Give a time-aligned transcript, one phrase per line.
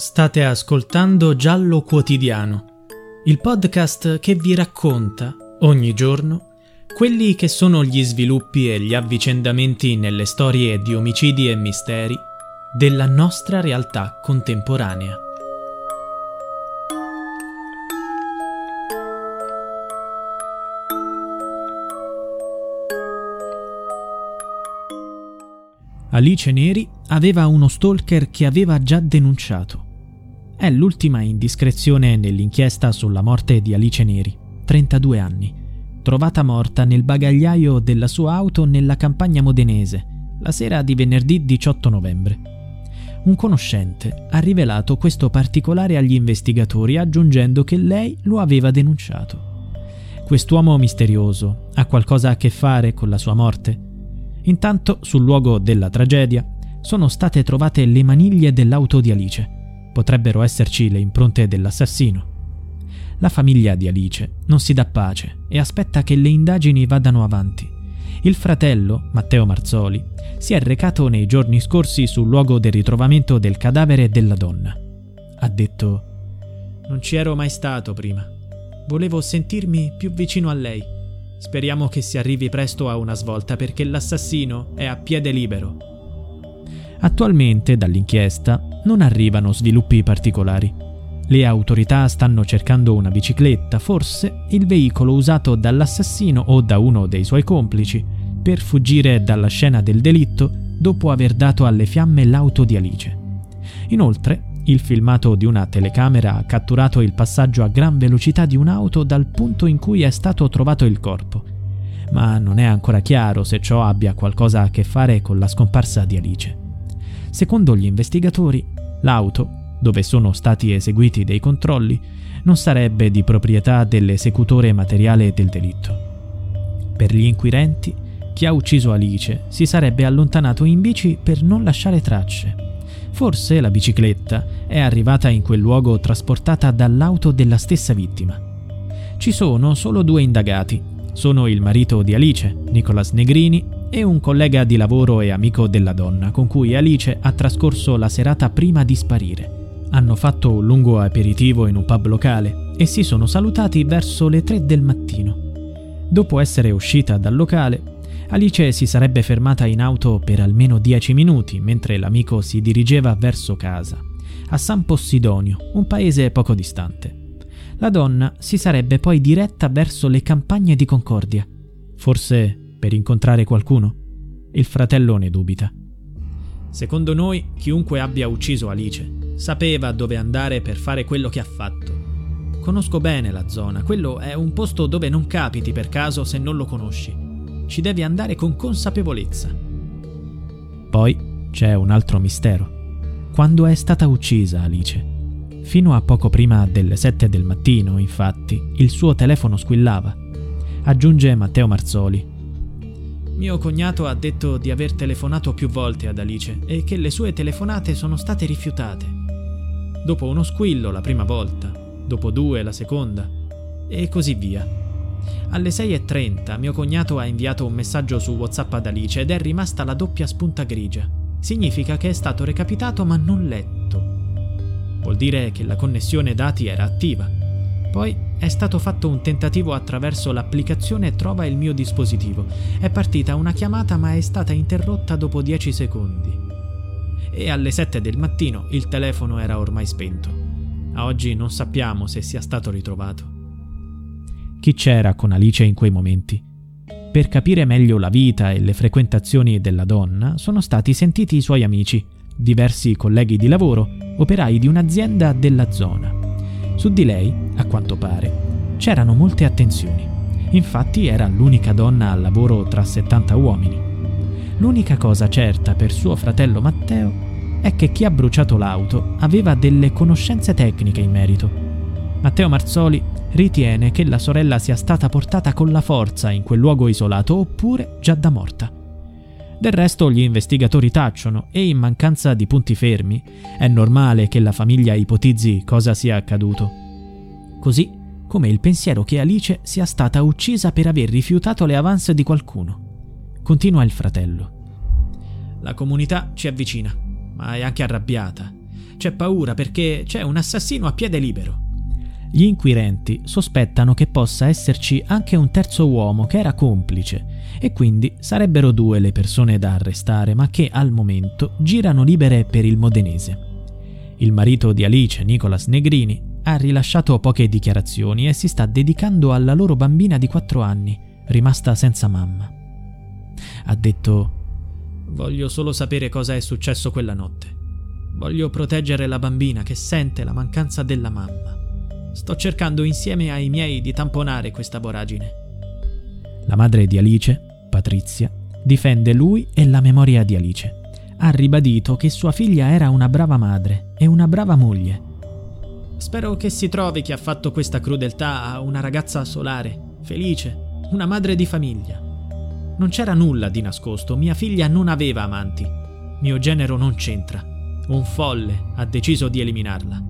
[0.00, 2.86] State ascoltando Giallo Quotidiano,
[3.26, 6.54] il podcast che vi racconta ogni giorno
[6.96, 12.18] quelli che sono gli sviluppi e gli avvicendamenti nelle storie di omicidi e misteri
[12.74, 15.18] della nostra realtà contemporanea.
[26.12, 29.88] Alice Neri aveva uno stalker che aveva già denunciato.
[30.60, 35.54] È l'ultima indiscrezione nell'inchiesta sulla morte di Alice Neri, 32 anni,
[36.02, 41.88] trovata morta nel bagagliaio della sua auto nella campagna modenese, la sera di venerdì 18
[41.88, 42.38] novembre.
[43.24, 49.70] Un conoscente ha rivelato questo particolare agli investigatori aggiungendo che lei lo aveva denunciato.
[50.26, 53.80] Quest'uomo misterioso ha qualcosa a che fare con la sua morte?
[54.42, 56.46] Intanto, sul luogo della tragedia,
[56.82, 59.54] sono state trovate le maniglie dell'auto di Alice
[59.92, 62.30] Potrebbero esserci le impronte dell'assassino.
[63.18, 67.68] La famiglia di Alice non si dà pace e aspetta che le indagini vadano avanti.
[68.22, 70.02] Il fratello, Matteo Marzoli,
[70.38, 74.74] si è recato nei giorni scorsi sul luogo del ritrovamento del cadavere della donna.
[75.38, 76.04] Ha detto
[76.88, 78.26] Non ci ero mai stato prima.
[78.88, 80.82] Volevo sentirmi più vicino a lei.
[81.38, 85.76] Speriamo che si arrivi presto a una svolta perché l'assassino è a piede libero.
[87.00, 90.72] Attualmente, dall'inchiesta, non arrivano sviluppi particolari.
[91.26, 97.24] Le autorità stanno cercando una bicicletta, forse il veicolo usato dall'assassino o da uno dei
[97.24, 98.04] suoi complici,
[98.42, 103.16] per fuggire dalla scena del delitto dopo aver dato alle fiamme l'auto di Alice.
[103.88, 109.04] Inoltre, il filmato di una telecamera ha catturato il passaggio a gran velocità di un'auto
[109.04, 111.44] dal punto in cui è stato trovato il corpo,
[112.12, 116.04] ma non è ancora chiaro se ciò abbia qualcosa a che fare con la scomparsa
[116.04, 116.59] di Alice.
[117.30, 118.64] Secondo gli investigatori,
[119.02, 119.48] l'auto,
[119.80, 122.00] dove sono stati eseguiti dei controlli,
[122.42, 126.08] non sarebbe di proprietà dell'esecutore materiale del delitto.
[126.96, 127.94] Per gli inquirenti,
[128.34, 132.54] chi ha ucciso Alice si sarebbe allontanato in bici per non lasciare tracce.
[133.10, 138.40] Forse la bicicletta è arrivata in quel luogo trasportata dall'auto della stessa vittima.
[139.16, 140.80] Ci sono solo due indagati.
[141.12, 145.92] Sono il marito di Alice, Nicolas Negrini, e un collega di lavoro e amico della
[145.92, 149.58] donna con cui Alice ha trascorso la serata prima di sparire.
[149.90, 154.44] Hanno fatto un lungo aperitivo in un pub locale e si sono salutati verso le
[154.44, 155.36] 3 del mattino.
[156.08, 161.58] Dopo essere uscita dal locale, Alice si sarebbe fermata in auto per almeno 10 minuti
[161.58, 163.98] mentre l'amico si dirigeva verso casa,
[164.50, 167.16] a San Possidonio, un paese poco distante.
[167.78, 171.44] La donna si sarebbe poi diretta verso le campagne di Concordia,
[171.96, 173.94] forse per incontrare qualcuno?
[174.52, 175.72] Il fratello ne dubita.
[176.70, 181.98] Secondo noi, chiunque abbia ucciso Alice sapeva dove andare per fare quello che ha fatto.
[182.60, 186.56] Conosco bene la zona, quello è un posto dove non capiti per caso se non
[186.56, 187.16] lo conosci.
[187.66, 189.54] Ci devi andare con consapevolezza.
[190.90, 192.78] Poi c'è un altro mistero.
[193.32, 195.06] Quando è stata uccisa Alice?
[195.62, 200.14] Fino a poco prima delle 7 del mattino, infatti, il suo telefono squillava.
[200.82, 202.26] Aggiunge Matteo Marzoli,
[203.40, 207.32] mio cognato ha detto di aver telefonato più volte ad Alice e che le sue
[207.32, 209.06] telefonate sono state rifiutate.
[210.04, 211.72] Dopo uno squillo la prima volta,
[212.04, 213.26] dopo due la seconda,
[213.88, 214.68] e così via.
[215.48, 219.84] Alle 6.30 mio cognato ha inviato un messaggio su WhatsApp ad Alice ed è rimasta
[219.84, 221.08] la doppia spunta grigia.
[221.38, 224.02] Significa che è stato recapitato ma non letto.
[225.00, 227.39] Vuol dire che la connessione dati era attiva.
[227.90, 232.46] Poi è stato fatto un tentativo attraverso l'applicazione Trova il mio dispositivo.
[232.78, 236.30] È partita una chiamata ma è stata interrotta dopo 10 secondi.
[237.32, 240.30] E alle 7 del mattino il telefono era ormai spento.
[240.94, 243.38] A oggi non sappiamo se sia stato ritrovato.
[244.60, 246.42] Chi c'era con Alice in quei momenti?
[247.12, 251.64] Per capire meglio la vita e le frequentazioni della donna sono stati sentiti i suoi
[251.64, 252.04] amici,
[252.36, 256.19] diversi colleghi di lavoro, operai di un'azienda della zona.
[256.80, 260.08] Su di lei, a quanto pare, c'erano molte attenzioni.
[260.52, 263.78] Infatti era l'unica donna al lavoro tra 70 uomini.
[264.56, 267.12] L'unica cosa certa per suo fratello Matteo
[267.60, 271.50] è che chi ha bruciato l'auto aveva delle conoscenze tecniche in merito.
[272.22, 273.02] Matteo Marzoli
[273.32, 277.98] ritiene che la sorella sia stata portata con la forza in quel luogo isolato oppure
[278.00, 278.79] già da morta.
[279.60, 283.22] Del resto gli investigatori tacciono e in mancanza di punti fermi
[283.58, 286.70] è normale che la famiglia ipotizzi cosa sia accaduto.
[287.60, 287.90] Così
[288.26, 293.34] come il pensiero che Alice sia stata uccisa per aver rifiutato le avance di qualcuno.
[293.42, 295.58] Continua il fratello.
[295.60, 296.96] La comunità ci avvicina,
[297.34, 298.50] ma è anche arrabbiata.
[298.96, 301.69] C'è paura perché c'è un assassino a piede libero.
[302.32, 307.26] Gli inquirenti sospettano che possa esserci anche un terzo uomo che era complice
[307.58, 312.64] e quindi sarebbero due le persone da arrestare ma che al momento girano libere per
[312.64, 313.48] il modenese.
[314.18, 319.54] Il marito di Alice, Nicolas Negrini, ha rilasciato poche dichiarazioni e si sta dedicando alla
[319.54, 322.48] loro bambina di 4 anni, rimasta senza mamma.
[323.64, 324.38] Ha detto
[325.06, 327.48] Voglio solo sapere cosa è successo quella notte.
[328.14, 331.59] Voglio proteggere la bambina che sente la mancanza della mamma.
[332.12, 335.32] Sto cercando insieme ai miei di tamponare questa voragine.
[336.46, 338.30] La madre di Alice, Patrizia,
[338.62, 340.80] difende lui e la memoria di Alice.
[341.18, 345.08] Ha ribadito che sua figlia era una brava madre e una brava moglie.
[345.98, 350.56] Spero che si trovi chi ha fatto questa crudeltà a una ragazza solare, felice,
[350.90, 352.00] una madre di famiglia.
[352.78, 355.66] Non c'era nulla di nascosto, mia figlia non aveva amanti.
[356.20, 357.44] Mio genero non c'entra.
[357.88, 360.09] Un folle ha deciso di eliminarla.